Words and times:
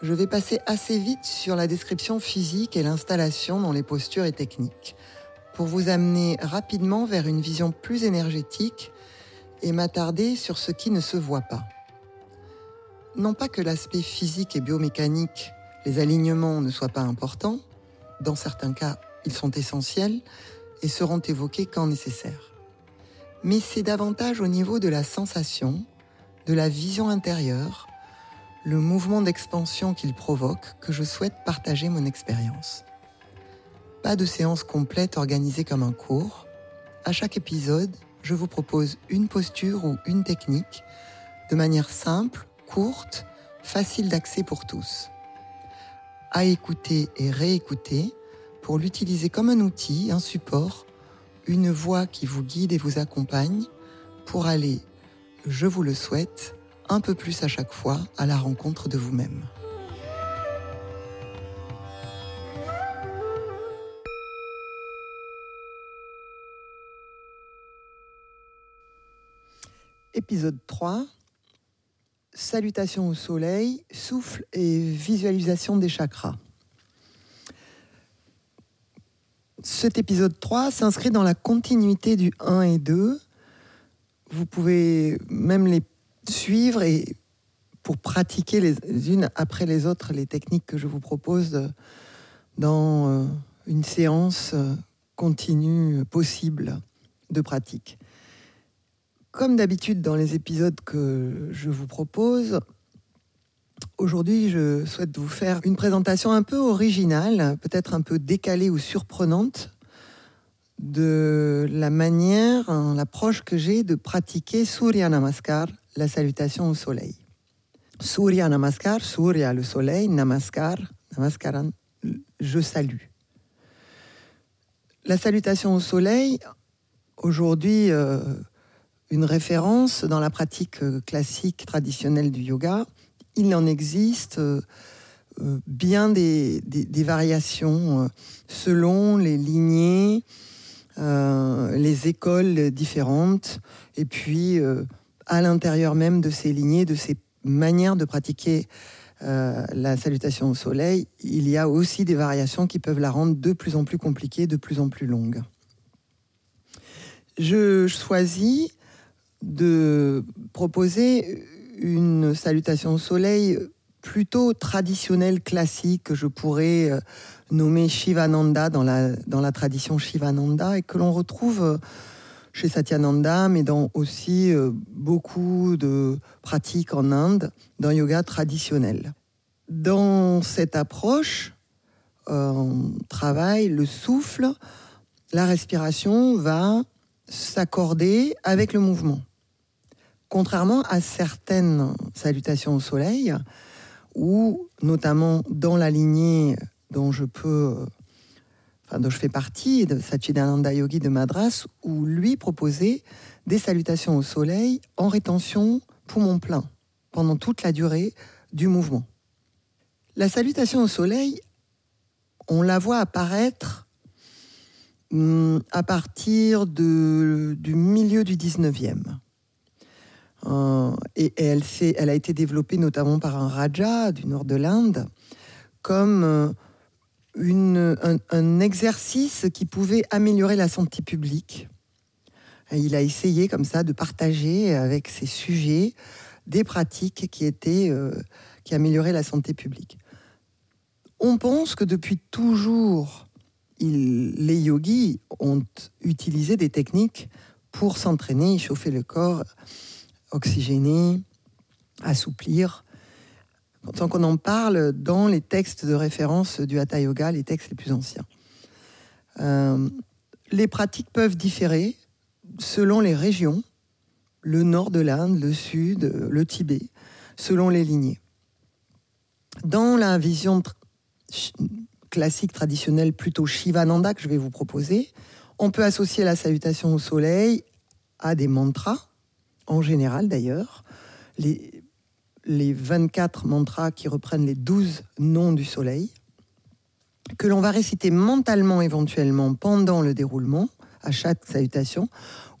je 0.00 0.14
vais 0.14 0.26
passer 0.26 0.60
assez 0.66 0.98
vite 0.98 1.24
sur 1.24 1.56
la 1.56 1.66
description 1.66 2.20
physique 2.20 2.76
et 2.76 2.82
l'installation 2.82 3.60
dans 3.60 3.72
les 3.72 3.82
postures 3.82 4.24
et 4.24 4.32
techniques, 4.32 4.94
pour 5.54 5.66
vous 5.66 5.88
amener 5.88 6.36
rapidement 6.40 7.04
vers 7.04 7.26
une 7.26 7.40
vision 7.40 7.72
plus 7.72 8.04
énergétique 8.04 8.92
et 9.62 9.72
m'attarder 9.72 10.36
sur 10.36 10.56
ce 10.56 10.70
qui 10.70 10.90
ne 10.90 11.00
se 11.00 11.16
voit 11.16 11.42
pas. 11.42 11.64
Non 13.16 13.34
pas 13.34 13.48
que 13.48 13.60
l'aspect 13.60 14.02
physique 14.02 14.54
et 14.54 14.60
biomécanique, 14.60 15.50
les 15.84 15.98
alignements 15.98 16.60
ne 16.60 16.70
soient 16.70 16.88
pas 16.88 17.00
importants, 17.00 17.58
dans 18.20 18.36
certains 18.36 18.72
cas 18.72 18.98
ils 19.24 19.32
sont 19.32 19.50
essentiels 19.50 20.20
et 20.82 20.88
seront 20.88 21.18
évoqués 21.18 21.66
quand 21.66 21.88
nécessaire. 21.88 22.54
Mais 23.42 23.58
c'est 23.58 23.82
davantage 23.82 24.40
au 24.40 24.46
niveau 24.46 24.78
de 24.78 24.88
la 24.88 25.02
sensation, 25.02 25.84
de 26.46 26.54
la 26.54 26.68
vision 26.68 27.08
intérieure, 27.08 27.88
le 28.64 28.78
mouvement 28.78 29.22
d'expansion 29.22 29.94
qu'il 29.94 30.14
provoque 30.14 30.74
que 30.80 30.92
je 30.92 31.02
souhaite 31.02 31.34
partager 31.46 31.88
mon 31.88 32.04
expérience. 32.04 32.84
Pas 34.02 34.16
de 34.16 34.24
séance 34.24 34.62
complète 34.62 35.16
organisée 35.16 35.64
comme 35.64 35.82
un 35.82 35.92
cours. 35.92 36.46
À 37.04 37.12
chaque 37.12 37.36
épisode, 37.36 37.94
je 38.22 38.34
vous 38.34 38.46
propose 38.46 38.98
une 39.08 39.28
posture 39.28 39.84
ou 39.84 39.96
une 40.06 40.24
technique 40.24 40.82
de 41.50 41.56
manière 41.56 41.88
simple, 41.88 42.46
courte, 42.66 43.24
facile 43.62 44.08
d'accès 44.08 44.42
pour 44.42 44.66
tous. 44.66 45.08
À 46.30 46.44
écouter 46.44 47.08
et 47.16 47.30
réécouter 47.30 48.12
pour 48.60 48.78
l'utiliser 48.78 49.30
comme 49.30 49.48
un 49.48 49.60
outil, 49.60 50.10
un 50.12 50.18
support, 50.18 50.84
une 51.46 51.70
voix 51.70 52.06
qui 52.06 52.26
vous 52.26 52.42
guide 52.42 52.72
et 52.72 52.78
vous 52.78 52.98
accompagne 52.98 53.64
pour 54.26 54.46
aller, 54.46 54.80
je 55.46 55.66
vous 55.66 55.82
le 55.82 55.94
souhaite, 55.94 56.57
un 56.88 57.00
peu 57.00 57.14
plus 57.14 57.42
à 57.42 57.48
chaque 57.48 57.72
fois 57.72 58.00
à 58.16 58.26
la 58.26 58.36
rencontre 58.36 58.88
de 58.88 58.98
vous-même. 58.98 59.44
Épisode 70.14 70.58
3. 70.66 71.06
Salutations 72.34 73.08
au 73.08 73.14
soleil, 73.14 73.84
souffle 73.92 74.44
et 74.52 74.78
visualisation 74.78 75.76
des 75.76 75.88
chakras. 75.88 76.36
Cet 79.62 79.98
épisode 79.98 80.38
3 80.38 80.70
s'inscrit 80.70 81.10
dans 81.10 81.22
la 81.22 81.34
continuité 81.34 82.16
du 82.16 82.32
1 82.38 82.62
et 82.62 82.78
2. 82.78 83.20
Vous 84.30 84.46
pouvez 84.46 85.18
même 85.28 85.66
les 85.66 85.82
suivre 86.30 86.82
et 86.82 87.16
pour 87.82 87.96
pratiquer 87.96 88.60
les 88.60 88.76
unes 89.10 89.30
après 89.34 89.66
les 89.66 89.86
autres 89.86 90.12
les 90.12 90.26
techniques 90.26 90.66
que 90.66 90.76
je 90.76 90.86
vous 90.86 91.00
propose 91.00 91.70
dans 92.58 93.08
euh, 93.08 93.24
une 93.66 93.84
séance 93.84 94.52
euh, 94.54 94.74
continue 95.16 96.04
possible 96.04 96.80
de 97.30 97.40
pratique. 97.40 97.98
Comme 99.30 99.56
d'habitude 99.56 100.00
dans 100.00 100.16
les 100.16 100.34
épisodes 100.34 100.78
que 100.84 101.48
je 101.50 101.70
vous 101.70 101.86
propose, 101.86 102.60
aujourd'hui 103.96 104.50
je 104.50 104.84
souhaite 104.84 105.16
vous 105.16 105.28
faire 105.28 105.60
une 105.64 105.76
présentation 105.76 106.32
un 106.32 106.42
peu 106.42 106.56
originale, 106.56 107.56
peut-être 107.60 107.94
un 107.94 108.00
peu 108.00 108.18
décalée 108.18 108.70
ou 108.70 108.78
surprenante 108.78 109.70
de 110.78 111.66
la 111.70 111.90
manière, 111.90 112.68
hein, 112.70 112.94
l'approche 112.96 113.42
que 113.42 113.56
j'ai 113.56 113.82
de 113.82 113.94
pratiquer 113.94 114.64
Surya 114.64 115.08
Namaskar 115.08 115.66
la 115.98 116.06
salutation 116.06 116.70
au 116.70 116.74
soleil. 116.74 117.16
Surya 118.00 118.48
Namaskar, 118.48 119.00
Surya 119.00 119.52
le 119.52 119.64
soleil, 119.64 120.08
Namaskar, 120.08 120.76
Namaskaran, 121.16 121.70
je 122.38 122.60
salue. 122.60 123.02
La 125.04 125.18
salutation 125.18 125.74
au 125.74 125.80
soleil, 125.80 126.38
aujourd'hui, 127.16 127.90
euh, 127.90 128.20
une 129.10 129.24
référence 129.24 130.04
dans 130.04 130.20
la 130.20 130.30
pratique 130.30 130.84
euh, 130.84 131.00
classique 131.00 131.66
traditionnelle 131.66 132.30
du 132.30 132.42
yoga. 132.42 132.86
Il 133.34 133.52
en 133.56 133.66
existe 133.66 134.38
euh, 134.38 134.60
bien 135.66 136.10
des, 136.10 136.62
variations 137.04 138.08
selon 138.46 139.16
les 139.16 139.36
lignées, 139.36 140.24
les 140.96 142.08
écoles 142.08 142.70
différentes, 142.72 143.60
et 143.96 144.04
puis 144.04 144.60
à 145.28 145.42
l'intérieur 145.42 145.94
même 145.94 146.20
de 146.20 146.30
ces 146.30 146.52
lignées, 146.52 146.84
de 146.84 146.94
ces 146.94 147.16
manières 147.44 147.96
de 147.96 148.04
pratiquer 148.04 148.66
euh, 149.22 149.64
la 149.72 149.96
salutation 149.96 150.50
au 150.50 150.54
soleil, 150.54 151.08
il 151.20 151.48
y 151.48 151.56
a 151.56 151.68
aussi 151.68 152.04
des 152.04 152.14
variations 152.14 152.66
qui 152.66 152.78
peuvent 152.78 153.00
la 153.00 153.10
rendre 153.10 153.34
de 153.34 153.52
plus 153.52 153.76
en 153.76 153.84
plus 153.84 153.98
compliquée, 153.98 154.46
de 154.46 154.56
plus 154.56 154.80
en 154.80 154.88
plus 154.88 155.06
longue. 155.06 155.42
Je 157.36 157.86
choisis 157.86 158.68
de 159.42 160.24
proposer 160.52 161.44
une 161.78 162.34
salutation 162.34 162.94
au 162.94 162.98
soleil 162.98 163.58
plutôt 164.02 164.54
traditionnelle, 164.54 165.40
classique, 165.40 166.04
que 166.04 166.14
je 166.14 166.26
pourrais 166.26 166.90
euh, 166.90 167.00
nommer 167.50 167.88
Shivananda 167.88 168.70
dans 168.70 168.84
la, 168.84 169.10
dans 169.26 169.40
la 169.40 169.52
tradition 169.52 169.98
Shivananda 169.98 170.78
et 170.78 170.82
que 170.82 170.96
l'on 170.96 171.12
retrouve 171.12 171.78
chez 172.52 172.68
Satyananda, 172.68 173.48
mais 173.48 173.62
dans 173.62 173.90
aussi 173.94 174.52
euh, 174.52 174.70
beaucoup 174.90 175.76
de 175.76 176.18
pratiques 176.42 176.94
en 176.94 177.12
Inde, 177.12 177.50
dans 177.78 177.90
yoga 177.90 178.22
traditionnel. 178.22 179.14
Dans 179.68 180.42
cette 180.42 180.76
approche, 180.76 181.54
euh, 182.28 182.50
on 182.50 182.92
travaille 183.08 183.68
le 183.68 183.86
souffle, 183.86 184.52
la 185.32 185.46
respiration 185.46 186.36
va 186.36 186.82
s'accorder 187.28 188.34
avec 188.42 188.72
le 188.72 188.80
mouvement. 188.80 189.20
Contrairement 190.28 190.82
à 190.82 191.00
certaines 191.00 191.94
salutations 192.14 192.74
au 192.74 192.80
soleil, 192.80 193.34
où 194.14 194.68
notamment 194.82 195.42
dans 195.50 195.76
la 195.76 195.90
lignée 195.90 196.56
dont 196.90 197.12
je 197.12 197.24
peux 197.24 197.86
dont 198.92 199.10
je 199.10 199.18
fais 199.18 199.28
partie, 199.28 199.86
de 199.86 199.98
Satchidananda 199.98 200.72
Yogi 200.72 200.98
de 200.98 201.08
Madras, 201.08 201.66
où 201.82 202.04
lui 202.04 202.36
proposait 202.36 203.02
des 203.46 203.58
salutations 203.58 204.16
au 204.16 204.22
soleil 204.22 204.80
en 204.96 205.08
rétention 205.08 205.80
poumon 206.06 206.38
plein 206.38 206.64
pendant 207.10 207.36
toute 207.36 207.62
la 207.62 207.72
durée 207.72 208.14
du 208.52 208.66
mouvement. 208.66 209.04
La 210.16 210.28
salutation 210.28 210.82
au 210.82 210.88
soleil, 210.88 211.40
on 212.48 212.62
la 212.62 212.78
voit 212.78 212.98
apparaître 212.98 213.86
hum, 215.12 215.62
à 215.70 215.82
partir 215.82 216.66
du 216.66 217.74
milieu 217.74 218.24
du 218.24 218.36
19e. 218.36 219.02
Euh, 220.46 220.94
et 221.16 221.32
elle, 221.36 221.62
elle, 221.96 222.08
a 222.08 222.14
été 222.14 222.32
développée 222.32 222.78
notamment 222.78 223.18
par 223.18 223.36
un 223.36 223.48
Raja 223.48 224.12
du 224.12 224.26
nord 224.26 224.44
de 224.44 224.54
l'Inde 224.54 225.08
comme 225.82 226.22
euh, 226.22 226.52
un, 227.38 228.60
exercice 228.60 229.46
qui 229.52 229.64
pouvait 229.64 230.02
améliorer 230.10 230.56
la 230.56 230.68
santé 230.68 231.02
publique. 231.02 231.68
il 232.72 232.94
a 232.94 233.02
essayé 233.02 233.48
comme 233.48 233.64
ça 233.64 233.82
de 233.82 233.92
partager 233.92 234.74
avec 234.74 235.08
ses 235.08 235.26
sujets 235.26 235.94
des 236.46 236.64
pratiques 236.64 237.28
qui 237.30 237.44
étaient 237.44 237.88
euh, 237.90 238.12
qui 238.64 238.74
amélioraient 238.74 239.12
la 239.12 239.22
santé 239.22 239.54
publique. 239.54 239.98
On 241.20 241.38
pense 241.38 241.74
que 241.74 241.84
depuis 241.84 242.18
toujours, 242.30 243.26
les 243.80 244.60
yogis 244.60 245.20
ont 245.40 245.62
utilisé 246.02 246.56
des 246.56 246.68
techniques 246.68 247.28
pour 247.72 247.96
s'entraîner, 247.96 248.58
chauffer 248.58 248.90
le 248.90 249.02
corps, 249.02 249.44
oxygéner, 250.30 251.22
assouplir 252.02 252.84
tant 253.92 254.08
qu'on 254.08 254.22
en 254.22 254.36
parle 254.36 254.92
dans 254.92 255.28
les 255.28 255.40
textes 255.40 255.84
de 255.84 255.94
référence 255.94 256.60
du 256.60 256.78
Hatha 256.78 257.00
Yoga, 257.00 257.32
les 257.32 257.44
textes 257.44 257.70
les 257.70 257.76
plus 257.76 257.92
anciens. 257.92 258.24
Euh, 259.40 259.88
les 260.50 260.66
pratiques 260.66 261.10
peuvent 261.12 261.36
différer 261.36 261.96
selon 262.58 263.00
les 263.00 263.14
régions, 263.14 263.62
le 264.40 264.62
nord 264.62 264.90
de 264.90 265.00
l'Inde, 265.00 265.40
le 265.40 265.52
sud, 265.52 266.04
le 266.04 266.46
Tibet, 266.46 266.80
selon 267.36 267.68
les 267.68 267.84
lignées. 267.84 268.20
Dans 269.64 269.96
la 269.96 270.18
vision 270.18 270.62
classique, 272.10 272.52
traditionnelle, 272.52 273.12
plutôt 273.12 273.46
Shivananda 273.46 274.14
que 274.14 274.22
je 274.22 274.28
vais 274.28 274.38
vous 274.38 274.50
proposer. 274.50 275.10
On 275.58 275.70
peut 275.70 275.84
associer 275.84 276.24
la 276.24 276.36
salutation 276.36 276.94
au 276.94 276.98
soleil 276.98 277.64
à 278.18 278.34
des 278.34 278.48
mantras, 278.48 279.08
en 279.66 279.82
général 279.82 280.28
d'ailleurs. 280.28 280.84
Les 282.48 282.72
24 282.72 283.46
mantras 283.46 283.92
qui 283.92 284.08
reprennent 284.08 284.46
les 284.46 284.54
12 284.56 285.02
noms 285.18 285.52
du 285.52 285.64
soleil, 285.64 286.10
que 287.36 287.46
l'on 287.46 287.60
va 287.60 287.70
réciter 287.70 288.10
mentalement 288.10 288.80
éventuellement 288.80 289.54
pendant 289.54 290.00
le 290.00 290.14
déroulement, 290.14 290.68
à 291.02 291.12
chaque 291.12 291.44
salutation, 291.46 292.08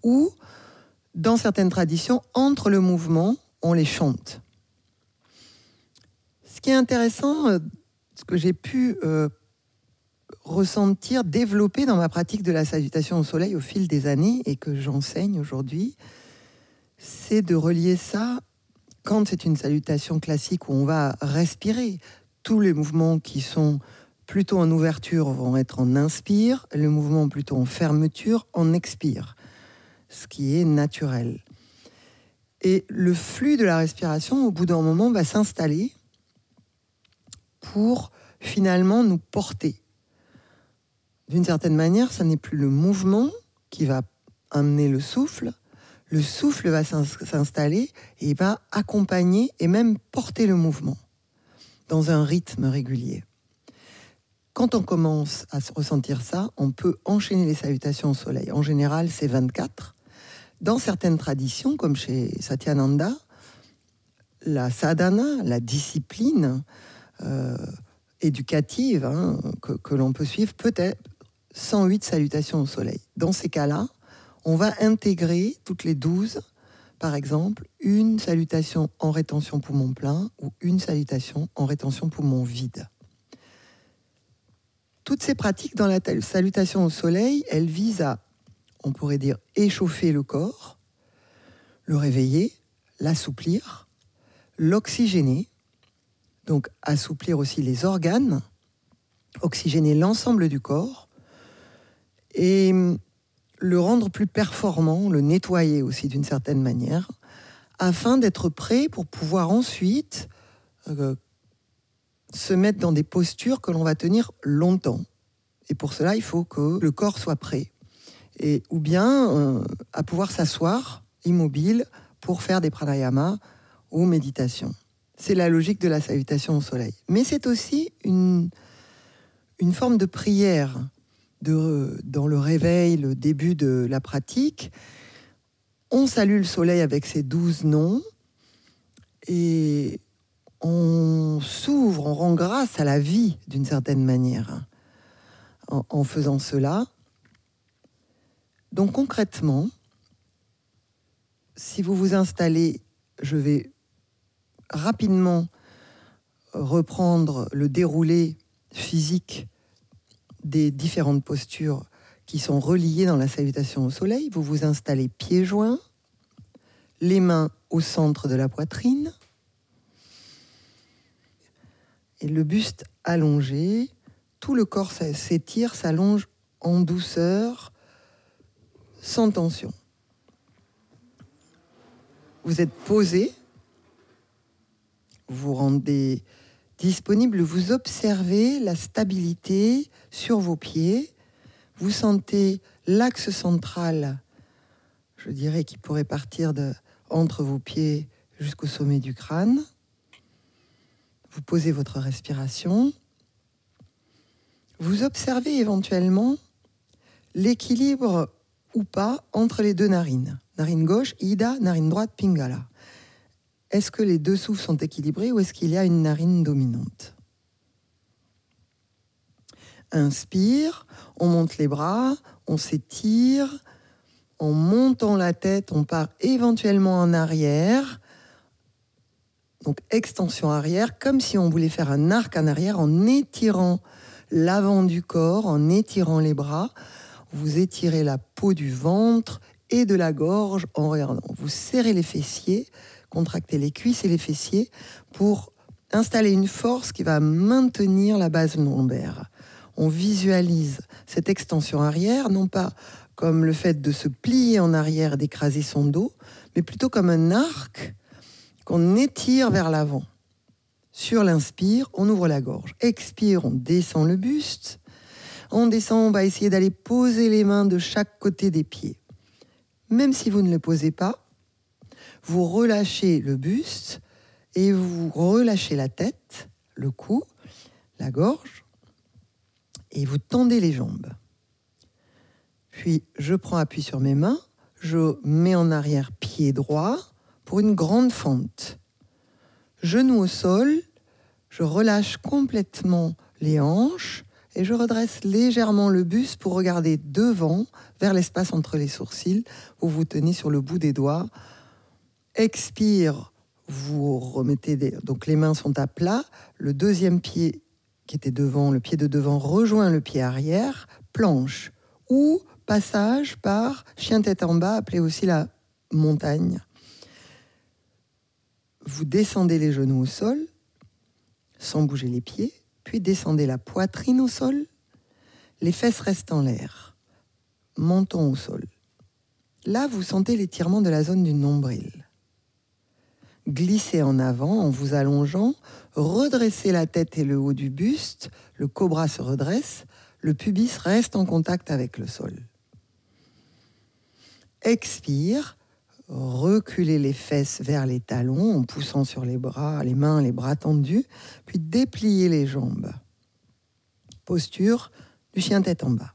ou 0.04 0.30
dans 1.14 1.36
certaines 1.36 1.70
traditions, 1.70 2.22
entre 2.34 2.70
le 2.70 2.80
mouvement, 2.80 3.36
on 3.62 3.72
les 3.72 3.86
chante. 3.86 4.42
Ce 6.44 6.60
qui 6.60 6.70
est 6.70 6.74
intéressant, 6.74 7.48
euh, 7.48 7.58
ce 8.14 8.24
que 8.24 8.36
j'ai 8.36 8.52
pu 8.52 8.98
euh, 9.02 9.28
ressentir, 10.44 11.24
développer 11.24 11.86
dans 11.86 11.96
ma 11.96 12.08
pratique 12.08 12.42
de 12.42 12.52
la 12.52 12.64
salutation 12.64 13.18
au 13.18 13.24
soleil 13.24 13.56
au 13.56 13.60
fil 13.60 13.88
des 13.88 14.06
années 14.06 14.42
et 14.44 14.56
que 14.56 14.76
j'enseigne 14.76 15.40
aujourd'hui, 15.40 15.96
c'est 16.98 17.42
de 17.42 17.54
relier 17.54 17.96
ça 17.96 18.40
quand 19.04 19.28
c'est 19.28 19.44
une 19.44 19.56
salutation 19.56 20.20
classique 20.20 20.68
où 20.68 20.72
on 20.72 20.84
va 20.84 21.16
respirer. 21.20 21.98
Tous 22.42 22.60
les 22.60 22.72
mouvements 22.72 23.18
qui 23.18 23.40
sont 23.40 23.80
plutôt 24.26 24.58
en 24.58 24.70
ouverture 24.70 25.30
vont 25.30 25.56
être 25.56 25.80
en 25.80 25.96
inspire, 25.96 26.66
le 26.74 26.88
mouvement 26.88 27.28
plutôt 27.28 27.56
en 27.56 27.64
fermeture 27.64 28.46
en 28.52 28.72
expire, 28.72 29.36
ce 30.08 30.26
qui 30.26 30.56
est 30.56 30.64
naturel. 30.64 31.42
Et 32.60 32.84
le 32.88 33.14
flux 33.14 33.56
de 33.56 33.64
la 33.64 33.78
respiration, 33.78 34.46
au 34.46 34.50
bout 34.50 34.66
d'un 34.66 34.82
moment, 34.82 35.10
va 35.10 35.24
s'installer 35.24 35.92
pour 37.60 38.10
finalement 38.40 39.02
nous 39.02 39.18
porter. 39.18 39.80
D'une 41.28 41.44
certaine 41.44 41.76
manière, 41.76 42.12
ce 42.12 42.22
n'est 42.22 42.36
plus 42.36 42.58
le 42.58 42.68
mouvement 42.68 43.30
qui 43.70 43.84
va 43.84 44.02
amener 44.50 44.88
le 44.88 45.00
souffle, 45.00 45.52
le 46.10 46.22
souffle 46.22 46.68
va 46.68 46.84
s'installer 46.84 47.90
et 48.20 48.34
va 48.34 48.60
accompagner 48.72 49.50
et 49.58 49.68
même 49.68 49.98
porter 50.10 50.46
le 50.46 50.54
mouvement 50.54 50.96
dans 51.88 52.10
un 52.10 52.24
rythme 52.24 52.64
régulier. 52.64 53.24
Quand 54.52 54.74
on 54.74 54.82
commence 54.82 55.46
à 55.50 55.58
ressentir 55.76 56.20
ça, 56.20 56.50
on 56.56 56.72
peut 56.72 56.96
enchaîner 57.04 57.46
les 57.46 57.54
salutations 57.54 58.10
au 58.10 58.14
soleil. 58.14 58.50
En 58.50 58.62
général, 58.62 59.08
c'est 59.08 59.28
24. 59.28 59.94
Dans 60.60 60.78
certaines 60.78 61.18
traditions, 61.18 61.76
comme 61.76 61.94
chez 61.94 62.34
Satyananda, 62.40 63.12
la 64.42 64.70
sadhana, 64.70 65.42
la 65.44 65.60
discipline 65.60 66.62
euh, 67.22 67.56
éducative 68.20 69.04
hein, 69.04 69.38
que, 69.62 69.72
que 69.74 69.94
l'on 69.94 70.12
peut 70.12 70.24
suivre, 70.24 70.54
peut 70.54 70.74
être 70.76 71.08
108 71.54 72.02
salutations 72.02 72.60
au 72.60 72.66
soleil. 72.66 73.00
Dans 73.16 73.32
ces 73.32 73.48
cas-là, 73.48 73.86
on 74.48 74.56
va 74.56 74.72
intégrer 74.80 75.58
toutes 75.66 75.84
les 75.84 75.94
12, 75.94 76.40
par 76.98 77.14
exemple, 77.14 77.68
une 77.80 78.18
salutation 78.18 78.88
en 78.98 79.10
rétention 79.10 79.60
poumon 79.60 79.92
plein 79.92 80.30
ou 80.40 80.54
une 80.62 80.80
salutation 80.80 81.50
en 81.54 81.66
rétention 81.66 82.08
poumon 82.08 82.44
vide. 82.44 82.88
Toutes 85.04 85.22
ces 85.22 85.34
pratiques 85.34 85.76
dans 85.76 85.86
la 85.86 86.00
salutation 86.22 86.82
au 86.82 86.88
soleil, 86.88 87.44
elles 87.50 87.66
visent 87.66 88.00
à, 88.00 88.20
on 88.84 88.92
pourrait 88.92 89.18
dire, 89.18 89.36
échauffer 89.54 90.12
le 90.12 90.22
corps, 90.22 90.78
le 91.84 91.98
réveiller, 91.98 92.54
l'assouplir, 93.00 93.86
l'oxygéner, 94.56 95.50
donc 96.46 96.70
assouplir 96.80 97.38
aussi 97.38 97.60
les 97.60 97.84
organes, 97.84 98.40
oxygéner 99.42 99.94
l'ensemble 99.94 100.48
du 100.48 100.58
corps, 100.58 101.10
et 102.34 102.72
le 103.60 103.80
rendre 103.80 104.08
plus 104.10 104.26
performant, 104.26 105.08
le 105.10 105.20
nettoyer 105.20 105.82
aussi 105.82 106.08
d'une 106.08 106.24
certaine 106.24 106.62
manière, 106.62 107.10
afin 107.78 108.18
d'être 108.18 108.48
prêt 108.48 108.88
pour 108.88 109.06
pouvoir 109.06 109.50
ensuite 109.50 110.28
euh, 110.88 111.14
se 112.34 112.52
mettre 112.54 112.78
dans 112.78 112.92
des 112.92 113.02
postures 113.02 113.60
que 113.60 113.70
l'on 113.70 113.84
va 113.84 113.94
tenir 113.94 114.32
longtemps. 114.42 115.00
Et 115.68 115.74
pour 115.74 115.92
cela, 115.92 116.16
il 116.16 116.22
faut 116.22 116.44
que 116.44 116.78
le 116.80 116.90
corps 116.90 117.18
soit 117.18 117.36
prêt. 117.36 117.72
Et, 118.40 118.62
ou 118.70 118.78
bien 118.78 119.30
euh, 119.30 119.64
à 119.92 120.02
pouvoir 120.02 120.30
s'asseoir 120.30 121.04
immobile 121.24 121.86
pour 122.20 122.42
faire 122.42 122.60
des 122.60 122.70
pranayamas 122.70 123.38
ou 123.90 124.04
méditation. 124.04 124.74
C'est 125.16 125.34
la 125.34 125.48
logique 125.48 125.80
de 125.80 125.88
la 125.88 126.00
salutation 126.00 126.56
au 126.56 126.60
soleil. 126.60 126.94
Mais 127.08 127.24
c'est 127.24 127.46
aussi 127.46 127.92
une, 128.04 128.50
une 129.58 129.72
forme 129.72 129.98
de 129.98 130.06
prière 130.06 130.78
dans 131.42 132.26
le 132.26 132.38
réveil, 132.38 132.96
le 132.96 133.14
début 133.14 133.54
de 133.54 133.86
la 133.88 134.00
pratique, 134.00 134.72
on 135.90 136.06
salue 136.06 136.38
le 136.38 136.44
soleil 136.44 136.80
avec 136.80 137.06
ses 137.06 137.22
douze 137.22 137.64
noms 137.64 138.02
et 139.26 140.00
on 140.60 141.40
s'ouvre, 141.40 142.06
on 142.06 142.14
rend 142.14 142.34
grâce 142.34 142.80
à 142.80 142.84
la 142.84 142.98
vie 142.98 143.38
d'une 143.46 143.64
certaine 143.64 144.04
manière 144.04 144.66
en, 145.68 146.04
faisant 146.04 146.38
cela. 146.38 146.86
Donc 148.72 148.92
concrètement, 148.92 149.68
si 151.56 151.82
vous 151.82 151.94
vous 151.94 152.14
installez, 152.14 152.80
je 153.20 153.36
vais 153.36 153.70
rapidement 154.70 155.46
reprendre 156.52 157.48
le 157.52 157.68
déroulé 157.68 158.36
physique 158.72 159.46
des 160.48 160.70
différentes 160.70 161.24
postures 161.24 161.84
qui 162.26 162.38
sont 162.38 162.60
reliées 162.60 163.06
dans 163.06 163.16
la 163.16 163.28
salutation 163.28 163.86
au 163.86 163.90
soleil. 163.90 164.28
Vous 164.30 164.42
vous 164.42 164.64
installez 164.64 165.08
pieds 165.08 165.44
joints, 165.44 165.78
les 167.00 167.20
mains 167.20 167.50
au 167.70 167.80
centre 167.80 168.28
de 168.28 168.34
la 168.34 168.48
poitrine 168.48 169.12
et 172.20 172.28
le 172.28 172.44
buste 172.44 172.84
allongé. 173.04 173.90
Tout 174.40 174.54
le 174.54 174.64
corps 174.64 174.92
s'étire, 174.92 175.74
s'allonge 175.74 176.28
en 176.60 176.80
douceur, 176.80 177.72
sans 179.00 179.30
tension. 179.30 179.72
Vous 182.44 182.60
êtes 182.60 182.72
posé, 182.72 183.32
vous 185.28 185.54
rendez 185.54 186.22
disponible, 186.78 187.40
vous 187.40 187.72
observez 187.72 188.60
la 188.60 188.76
stabilité 188.76 189.90
sur 190.10 190.38
vos 190.38 190.56
pieds, 190.56 191.12
vous 191.76 191.90
sentez 191.90 192.60
l'axe 192.86 193.30
central, 193.30 194.20
je 195.16 195.30
dirais, 195.30 195.64
qui 195.64 195.76
pourrait 195.76 196.04
partir 196.04 196.54
de, 196.54 196.72
entre 197.10 197.42
vos 197.42 197.58
pieds 197.58 198.08
jusqu'au 198.38 198.66
sommet 198.66 199.00
du 199.00 199.14
crâne. 199.14 199.64
Vous 201.32 201.42
posez 201.42 201.72
votre 201.72 201.98
respiration. 201.98 202.92
Vous 204.78 205.02
observez 205.02 205.58
éventuellement 205.58 206.36
l'équilibre 207.34 208.30
ou 208.74 208.84
pas 208.84 209.24
entre 209.32 209.62
les 209.62 209.74
deux 209.74 209.88
narines. 209.88 210.38
Narine 210.56 210.84
gauche, 210.84 211.14
Ida, 211.20 211.58
narine 211.60 211.88
droite, 211.88 212.12
Pingala 212.16 212.68
est-ce 213.70 213.90
que 213.90 214.02
les 214.02 214.18
deux 214.18 214.36
souffles 214.36 214.62
sont 214.62 214.76
équilibrés 214.76 215.32
ou 215.32 215.40
est-ce 215.40 215.52
qu'il 215.52 215.70
y 215.70 215.76
a 215.76 215.84
une 215.84 216.02
narine 216.02 216.42
dominante? 216.42 217.14
Inspire, 219.92 220.86
on 221.18 221.28
monte 221.28 221.56
les 221.58 221.68
bras, 221.68 222.14
on 222.46 222.56
s'étire, 222.56 223.64
en 224.38 224.52
montant 224.52 225.16
la 225.16 225.32
tête, 225.32 225.72
on 225.72 225.84
part 225.84 226.08
éventuellement 226.20 227.00
en 227.00 227.12
arrière. 227.12 228.00
Donc 229.64 229.78
extension 229.90 230.50
arrière, 230.50 230.98
comme 230.98 231.20
si 231.20 231.36
on 231.38 231.48
voulait 231.48 231.68
faire 231.68 231.90
un 231.90 232.10
arc 232.10 232.36
en 232.36 232.46
arrière 232.46 232.78
en 232.78 233.06
étirant 233.06 233.80
l'avant 234.30 234.82
du 234.82 235.02
corps, 235.02 235.46
en 235.46 235.68
étirant 235.68 236.20
les 236.20 236.34
bras. 236.34 236.70
Vous 237.32 237.58
étirez 237.58 238.04
la 238.04 238.18
peau 238.18 238.54
du 238.54 238.72
ventre 238.72 239.40
et 239.70 239.84
de 239.84 239.94
la 239.94 240.12
gorge 240.12 240.66
en 240.74 240.88
regardant. 240.88 241.20
Vous 241.36 241.48
serrez 241.48 241.92
les 241.92 242.02
fessiers, 242.02 242.66
contracter 243.10 243.58
les 243.58 243.70
cuisses 243.70 244.04
et 244.04 244.08
les 244.08 244.18
fessiers 244.18 244.70
pour 245.12 245.52
installer 245.92 246.30
une 246.30 246.48
force 246.48 246.92
qui 246.92 247.02
va 247.02 247.20
maintenir 247.20 248.18
la 248.18 248.28
base 248.28 248.56
lombaire. 248.56 249.30
On 249.76 249.88
visualise 249.88 250.80
cette 251.06 251.28
extension 251.28 251.82
arrière, 251.82 252.30
non 252.30 252.48
pas 252.48 252.72
comme 253.14 253.44
le 253.44 253.52
fait 253.52 253.80
de 253.80 253.90
se 253.90 254.06
plier 254.06 254.60
en 254.60 254.72
arrière 254.72 255.16
d'écraser 255.16 255.62
son 255.62 255.84
dos, 255.84 256.12
mais 256.54 256.62
plutôt 256.62 256.88
comme 256.88 257.10
un 257.10 257.32
arc 257.32 257.94
qu'on 258.64 258.94
étire 258.94 259.50
vers 259.50 259.70
l'avant. 259.70 260.04
Sur 260.92 261.24
l'inspire, 261.24 261.88
on 261.94 262.08
ouvre 262.08 262.28
la 262.28 262.40
gorge. 262.40 262.74
Expire, 262.80 263.44
on 263.44 263.50
descend 263.50 264.06
le 264.06 264.16
buste. 264.16 264.78
On 265.50 265.66
descend, 265.66 266.08
on 266.08 266.10
va 266.10 266.24
essayer 266.24 266.50
d'aller 266.50 266.70
poser 266.70 267.28
les 267.28 267.44
mains 267.44 267.64
de 267.64 267.78
chaque 267.78 268.18
côté 268.18 268.50
des 268.50 268.64
pieds. 268.64 269.00
Même 269.90 270.12
si 270.12 270.28
vous 270.28 270.42
ne 270.42 270.50
le 270.50 270.58
posez 270.58 270.90
pas, 270.90 271.27
vous 272.28 272.44
relâchez 272.46 273.20
le 273.20 273.36
buste 273.36 274.00
et 274.54 274.72
vous 274.72 275.10
relâchez 275.10 275.76
la 275.76 275.88
tête, 275.88 276.48
le 276.74 276.90
cou, 276.90 277.22
la 277.98 278.10
gorge. 278.10 278.64
et 279.90 280.04
vous 280.04 280.18
tendez 280.18 280.60
les 280.60 280.72
jambes. 280.72 281.08
Puis 282.70 283.02
je 283.18 283.34
prends 283.34 283.56
appui 283.56 283.82
sur 283.82 284.00
mes 284.00 284.14
mains, 284.14 284.38
je 284.80 285.18
mets 285.24 285.54
en 285.54 285.70
arrière 285.70 286.12
pied 286.12 286.52
droit 286.52 286.98
pour 287.44 287.60
une 287.60 287.74
grande 287.74 288.12
fente. 288.12 288.78
Genou 289.82 290.18
au 290.18 290.26
sol, 290.26 290.82
je 291.48 291.62
relâche 291.62 292.18
complètement 292.18 293.16
les 293.40 293.58
hanches 293.58 294.24
et 294.54 294.64
je 294.64 294.74
redresse 294.74 295.24
légèrement 295.24 295.88
le 295.88 296.04
buste 296.04 296.36
pour 296.36 296.52
regarder 296.52 296.98
devant, 296.98 297.66
vers 298.00 298.12
l'espace 298.12 298.52
entre 298.52 298.76
les 298.76 298.88
sourcils, 298.88 299.44
où 299.80 299.88
vous 299.88 300.04
tenez 300.04 300.32
sur 300.32 300.50
le 300.50 300.60
bout 300.60 300.78
des 300.78 300.92
doigts. 300.92 301.26
Expire, 302.38 303.32
vous 303.66 304.20
remettez 304.20 304.76
des... 304.76 304.92
donc 305.02 305.26
les 305.26 305.34
mains 305.34 305.54
sont 305.54 305.76
à 305.76 305.88
plat, 305.88 306.24
le 306.56 306.72
deuxième 306.72 307.20
pied 307.20 307.64
qui 308.06 308.14
était 308.14 308.30
devant, 308.30 308.70
le 308.70 308.78
pied 308.78 308.96
de 308.96 309.08
devant 309.08 309.40
rejoint 309.40 309.90
le 309.90 310.00
pied 310.00 310.22
arrière, 310.22 310.86
planche 311.12 311.72
ou 312.08 312.40
passage 312.64 313.36
par 313.38 313.84
chien 313.96 314.22
tête 314.22 314.44
en 314.44 314.54
bas, 314.54 314.76
appelé 314.76 315.00
aussi 315.00 315.26
la 315.26 315.48
montagne. 315.92 316.60
Vous 318.86 319.04
descendez 319.04 319.58
les 319.58 319.72
genoux 319.72 320.02
au 320.02 320.06
sol, 320.06 320.38
sans 321.58 321.82
bouger 321.82 322.06
les 322.06 322.20
pieds, 322.20 322.54
puis 322.84 323.00
descendez 323.00 323.46
la 323.46 323.58
poitrine 323.58 324.20
au 324.20 324.28
sol, 324.28 324.64
les 325.60 325.72
fesses 325.72 326.00
restent 326.00 326.32
en 326.32 326.42
l'air, 326.42 326.96
menton 327.76 328.30
au 328.30 328.36
sol. 328.36 328.64
Là, 329.66 329.88
vous 329.88 330.04
sentez 330.04 330.36
l'étirement 330.36 330.82
de 330.82 330.88
la 330.88 331.02
zone 331.02 331.24
du 331.24 331.34
nombril. 331.34 332.07
Glissez 333.48 334.02
en 334.02 334.18
avant 334.18 334.60
en 334.60 334.68
vous 334.68 334.92
allongeant, 334.92 335.54
redressez 335.94 336.70
la 336.70 336.86
tête 336.86 337.16
et 337.16 337.24
le 337.24 337.38
haut 337.38 337.54
du 337.54 337.70
buste, 337.70 338.30
le 338.56 338.68
cobra 338.68 339.08
se 339.08 339.22
redresse, 339.22 339.86
le 340.20 340.34
pubis 340.34 340.76
reste 340.76 341.16
en 341.16 341.24
contact 341.24 341.70
avec 341.70 341.96
le 341.96 342.06
sol. 342.06 342.34
Expire, 344.60 345.56
reculez 346.08 346.98
les 346.98 347.14
fesses 347.14 347.62
vers 347.62 347.86
les 347.86 348.00
talons 348.00 348.58
en 348.58 348.64
poussant 348.64 349.04
sur 349.04 349.24
les 349.24 349.38
bras, 349.38 349.82
les 349.82 349.94
mains, 349.94 350.20
les 350.20 350.32
bras 350.32 350.56
tendus, 350.56 351.06
puis 351.46 351.58
dépliez 351.58 352.28
les 352.28 352.46
jambes. 352.46 352.92
Posture 354.26 354.92
du 355.32 355.40
chien 355.40 355.62
tête 355.62 355.84
en 355.84 355.90
bas. 355.90 356.12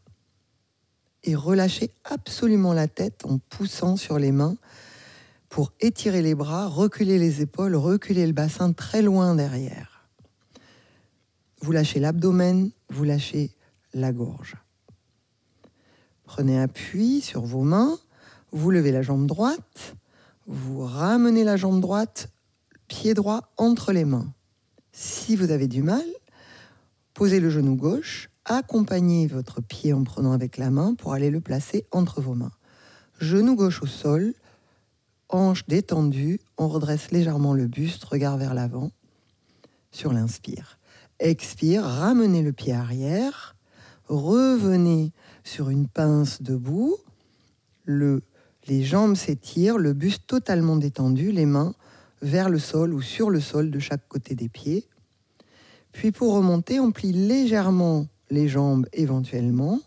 Et 1.23 1.35
relâchez 1.35 1.89
absolument 2.03 2.73
la 2.73 2.87
tête 2.87 3.25
en 3.25 3.39
poussant 3.39 3.95
sur 3.95 4.19
les 4.19 4.31
mains 4.31 4.57
pour 5.53 5.71
étirer 5.79 6.23
les 6.23 6.33
bras, 6.33 6.67
reculer 6.67 7.19
les 7.19 7.41
épaules, 7.43 7.75
reculer 7.75 8.25
le 8.25 8.33
bassin 8.33 8.73
très 8.73 9.03
loin 9.03 9.35
derrière. 9.35 10.09
Vous 11.61 11.71
lâchez 11.71 11.99
l'abdomen, 11.99 12.71
vous 12.89 13.03
lâchez 13.03 13.51
la 13.93 14.11
gorge. 14.11 14.55
Prenez 16.23 16.59
appui 16.59 17.21
sur 17.21 17.43
vos 17.43 17.61
mains, 17.61 17.99
vous 18.51 18.71
levez 18.71 18.91
la 18.91 19.03
jambe 19.03 19.27
droite, 19.27 19.95
vous 20.47 20.83
ramenez 20.83 21.43
la 21.43 21.55
jambe 21.55 21.81
droite, 21.81 22.31
pied 22.87 23.13
droit 23.13 23.53
entre 23.57 23.93
les 23.93 24.05
mains. 24.05 24.33
Si 24.91 25.35
vous 25.35 25.51
avez 25.51 25.67
du 25.67 25.83
mal, 25.83 26.07
posez 27.13 27.39
le 27.39 27.51
genou 27.51 27.75
gauche, 27.75 28.31
accompagnez 28.45 29.27
votre 29.27 29.61
pied 29.61 29.93
en 29.93 30.03
prenant 30.03 30.31
avec 30.31 30.57
la 30.57 30.71
main 30.71 30.95
pour 30.95 31.13
aller 31.13 31.29
le 31.29 31.41
placer 31.41 31.85
entre 31.91 32.21
vos 32.21 32.33
mains. 32.33 32.53
Genou 33.19 33.55
gauche 33.55 33.83
au 33.83 33.85
sol, 33.85 34.33
hanche 35.33 35.65
détendue, 35.67 36.39
on 36.57 36.67
redresse 36.67 37.11
légèrement 37.11 37.53
le 37.53 37.67
buste, 37.67 38.03
regard 38.03 38.37
vers 38.37 38.53
l'avant 38.53 38.91
sur 39.91 40.13
l'inspire. 40.13 40.77
Expire, 41.19 41.83
ramenez 41.83 42.41
le 42.41 42.53
pied 42.53 42.73
arrière, 42.73 43.55
revenez 44.07 45.11
sur 45.43 45.69
une 45.69 45.87
pince 45.87 46.41
debout, 46.41 46.97
le 47.85 48.23
les 48.67 48.83
jambes 48.83 49.15
s'étirent, 49.15 49.77
le 49.77 49.93
buste 49.93 50.25
totalement 50.27 50.77
détendu, 50.77 51.31
les 51.31 51.45
mains 51.45 51.73
vers 52.21 52.49
le 52.49 52.59
sol 52.59 52.93
ou 52.93 53.01
sur 53.01 53.29
le 53.29 53.41
sol 53.41 53.71
de 53.71 53.79
chaque 53.79 54.07
côté 54.07 54.35
des 54.35 54.47
pieds. 54.47 54.87
Puis 55.91 56.11
pour 56.11 56.33
remonter, 56.33 56.79
on 56.79 56.91
plie 56.91 57.11
légèrement 57.11 58.07
les 58.29 58.47
jambes 58.47 58.87
éventuellement. 58.93 59.79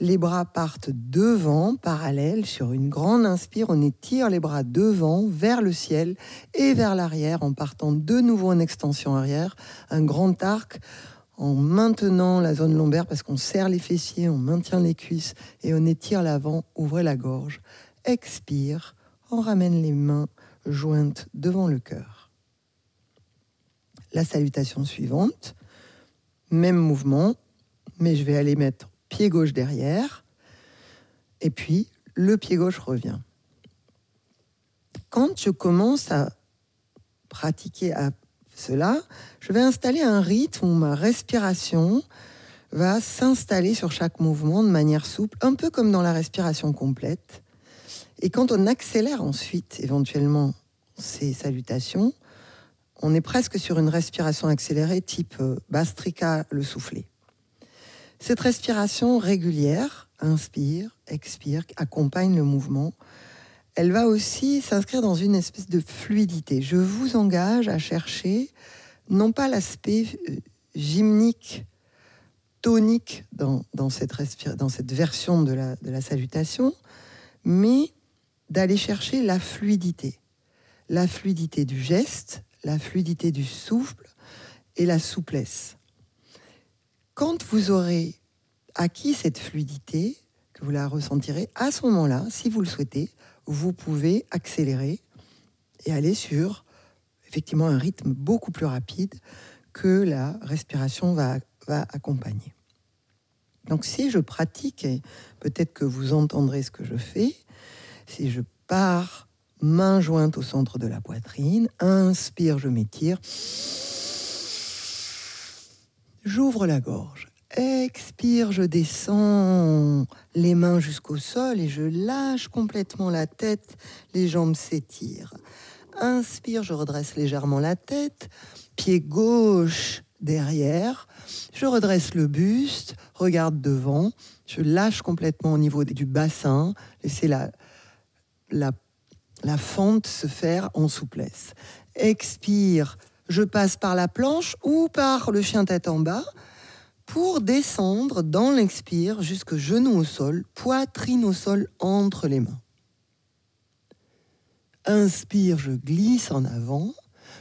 Les 0.00 0.16
bras 0.16 0.44
partent 0.44 0.90
devant, 0.92 1.76
parallèles, 1.76 2.46
sur 2.46 2.72
une 2.72 2.88
grande 2.88 3.26
inspire. 3.26 3.66
On 3.68 3.82
étire 3.82 4.30
les 4.30 4.38
bras 4.38 4.62
devant, 4.62 5.26
vers 5.26 5.60
le 5.60 5.72
ciel 5.72 6.16
et 6.54 6.72
vers 6.74 6.94
l'arrière, 6.94 7.42
en 7.42 7.52
partant 7.52 7.92
de 7.92 8.20
nouveau 8.20 8.50
en 8.50 8.60
extension 8.60 9.16
arrière. 9.16 9.56
Un 9.90 10.04
grand 10.04 10.42
arc 10.42 10.80
en 11.36 11.54
maintenant 11.54 12.40
la 12.40 12.54
zone 12.54 12.76
lombaire 12.76 13.06
parce 13.06 13.22
qu'on 13.22 13.36
serre 13.36 13.68
les 13.68 13.78
fessiers, 13.78 14.28
on 14.28 14.38
maintient 14.38 14.80
les 14.80 14.94
cuisses 14.94 15.34
et 15.62 15.72
on 15.72 15.86
étire 15.86 16.22
l'avant, 16.22 16.64
ouvrez 16.74 17.02
la 17.02 17.16
gorge 17.16 17.60
expire, 18.08 18.94
on 19.30 19.40
ramène 19.40 19.82
les 19.82 19.92
mains 19.92 20.28
jointes 20.66 21.28
devant 21.34 21.68
le 21.68 21.78
cœur. 21.78 22.30
La 24.14 24.24
salutation 24.24 24.84
suivante, 24.84 25.54
même 26.50 26.76
mouvement, 26.76 27.34
mais 28.00 28.16
je 28.16 28.24
vais 28.24 28.36
aller 28.36 28.56
mettre 28.56 28.88
pied 29.08 29.28
gauche 29.28 29.52
derrière, 29.52 30.24
et 31.40 31.50
puis 31.50 31.88
le 32.14 32.36
pied 32.36 32.56
gauche 32.56 32.78
revient. 32.78 33.18
Quand 35.10 35.38
je 35.38 35.50
commence 35.50 36.10
à 36.10 36.30
pratiquer 37.28 37.94
à 37.94 38.10
cela, 38.54 39.00
je 39.40 39.52
vais 39.52 39.60
installer 39.60 40.02
un 40.02 40.20
rythme 40.20 40.66
où 40.66 40.74
ma 40.74 40.94
respiration 40.94 42.02
va 42.72 43.00
s'installer 43.00 43.74
sur 43.74 43.92
chaque 43.92 44.20
mouvement 44.20 44.62
de 44.62 44.68
manière 44.68 45.06
souple, 45.06 45.38
un 45.40 45.54
peu 45.54 45.70
comme 45.70 45.90
dans 45.90 46.02
la 46.02 46.12
respiration 46.12 46.72
complète. 46.72 47.42
Et 48.20 48.30
quand 48.30 48.52
on 48.52 48.66
accélère 48.66 49.22
ensuite 49.22 49.78
éventuellement 49.80 50.54
ces 50.98 51.32
salutations, 51.32 52.12
on 53.00 53.14
est 53.14 53.20
presque 53.20 53.58
sur 53.58 53.78
une 53.78 53.88
respiration 53.88 54.48
accélérée 54.48 55.00
type 55.00 55.36
euh, 55.40 55.56
Bastrika 55.70 56.44
le 56.50 56.62
soufflé. 56.62 57.06
Cette 58.20 58.40
respiration 58.40 59.18
régulière, 59.18 60.08
inspire, 60.20 60.96
expire, 61.06 61.64
accompagne 61.76 62.36
le 62.36 62.42
mouvement. 62.42 62.92
Elle 63.74 63.92
va 63.92 64.06
aussi 64.06 64.60
s'inscrire 64.60 65.02
dans 65.02 65.14
une 65.14 65.34
espèce 65.34 65.68
de 65.68 65.80
fluidité. 65.80 66.60
Je 66.60 66.76
vous 66.76 67.16
engage 67.16 67.68
à 67.68 67.78
chercher 67.78 68.50
non 69.08 69.32
pas 69.32 69.48
l'aspect 69.48 70.06
euh, 70.28 70.36
gymnique, 70.74 71.64
tonique 72.60 73.24
dans, 73.32 73.62
cette, 73.88 74.12
version 74.92 75.42
de 75.42 75.52
la 75.52 76.00
salutation, 76.00 76.74
mais 77.44 77.92
d'aller 78.50 78.76
chercher 78.76 79.22
la 79.22 79.38
fluidité. 79.38 80.18
La 80.88 81.06
fluidité 81.06 81.64
du 81.64 81.80
geste, 81.80 82.42
la 82.64 82.78
fluidité 82.78 83.30
du 83.30 83.44
souffle 83.44 84.06
et 84.76 84.86
la 84.86 84.98
souplesse. 84.98 85.77
Quand 87.18 87.44
vous 87.46 87.72
aurez 87.72 88.14
acquis 88.76 89.12
cette 89.12 89.38
fluidité, 89.38 90.16
que 90.52 90.64
vous 90.64 90.70
la 90.70 90.86
ressentirez, 90.86 91.50
à 91.56 91.72
ce 91.72 91.84
moment-là, 91.86 92.24
si 92.30 92.48
vous 92.48 92.60
le 92.60 92.66
souhaitez, 92.68 93.10
vous 93.44 93.72
pouvez 93.72 94.24
accélérer 94.30 95.00
et 95.84 95.92
aller 95.92 96.14
sur 96.14 96.64
effectivement 97.26 97.66
un 97.66 97.76
rythme 97.76 98.12
beaucoup 98.12 98.52
plus 98.52 98.66
rapide 98.66 99.16
que 99.72 100.04
la 100.04 100.38
respiration 100.42 101.12
va, 101.14 101.38
va 101.66 101.86
accompagner. 101.92 102.54
Donc 103.66 103.84
si 103.84 104.12
je 104.12 104.20
pratique, 104.20 104.84
et 104.84 105.02
peut-être 105.40 105.72
que 105.72 105.84
vous 105.84 106.12
entendrez 106.12 106.62
ce 106.62 106.70
que 106.70 106.84
je 106.84 106.96
fais, 106.96 107.34
si 108.06 108.30
je 108.30 108.42
pars, 108.68 109.26
main 109.60 110.00
jointe 110.00 110.38
au 110.38 110.42
centre 110.42 110.78
de 110.78 110.86
la 110.86 111.00
poitrine, 111.00 111.68
inspire, 111.80 112.60
je 112.60 112.68
m'étire. 112.68 113.18
J'ouvre 116.28 116.66
la 116.66 116.78
gorge. 116.78 117.28
Expire, 117.56 118.52
je 118.52 118.62
descends 118.62 120.04
les 120.34 120.54
mains 120.54 120.78
jusqu'au 120.78 121.16
sol 121.16 121.58
et 121.58 121.68
je 121.68 121.80
lâche 121.80 122.48
complètement 122.48 123.08
la 123.08 123.26
tête, 123.26 123.78
les 124.12 124.28
jambes 124.28 124.54
s'étirent. 124.54 125.32
Inspire, 125.98 126.62
je 126.62 126.74
redresse 126.74 127.16
légèrement 127.16 127.60
la 127.60 127.76
tête, 127.76 128.28
pied 128.76 129.00
gauche 129.00 130.02
derrière, 130.20 131.08
je 131.54 131.64
redresse 131.64 132.12
le 132.12 132.26
buste, 132.26 132.94
regarde 133.14 133.62
devant, 133.62 134.10
je 134.44 134.60
lâche 134.60 135.00
complètement 135.00 135.54
au 135.54 135.58
niveau 135.58 135.84
du 135.84 136.04
bassin, 136.04 136.74
laissez 137.02 137.26
la, 137.26 137.50
la, 138.50 138.72
fente 139.56 140.06
se 140.06 140.26
faire 140.26 140.68
en 140.74 140.88
souplesse. 140.88 141.54
Expire, 141.94 142.98
je 143.28 143.42
passe 143.42 143.76
par 143.76 143.94
la 143.94 144.08
planche 144.08 144.56
ou 144.64 144.88
par 144.88 145.30
le 145.30 145.42
chien 145.42 145.64
tête 145.64 145.88
en 145.88 145.98
bas 145.98 146.24
pour 147.06 147.40
descendre 147.40 148.22
dans 148.22 148.50
l'expire 148.50 149.22
jusque 149.22 149.56
genou 149.56 149.96
au 149.96 150.04
sol, 150.04 150.44
poitrine 150.54 151.24
au 151.24 151.32
sol 151.32 151.68
entre 151.78 152.28
les 152.28 152.40
mains. 152.40 152.60
Inspire, 154.84 155.58
je 155.58 155.72
glisse 155.72 156.30
en 156.30 156.44
avant, 156.44 156.94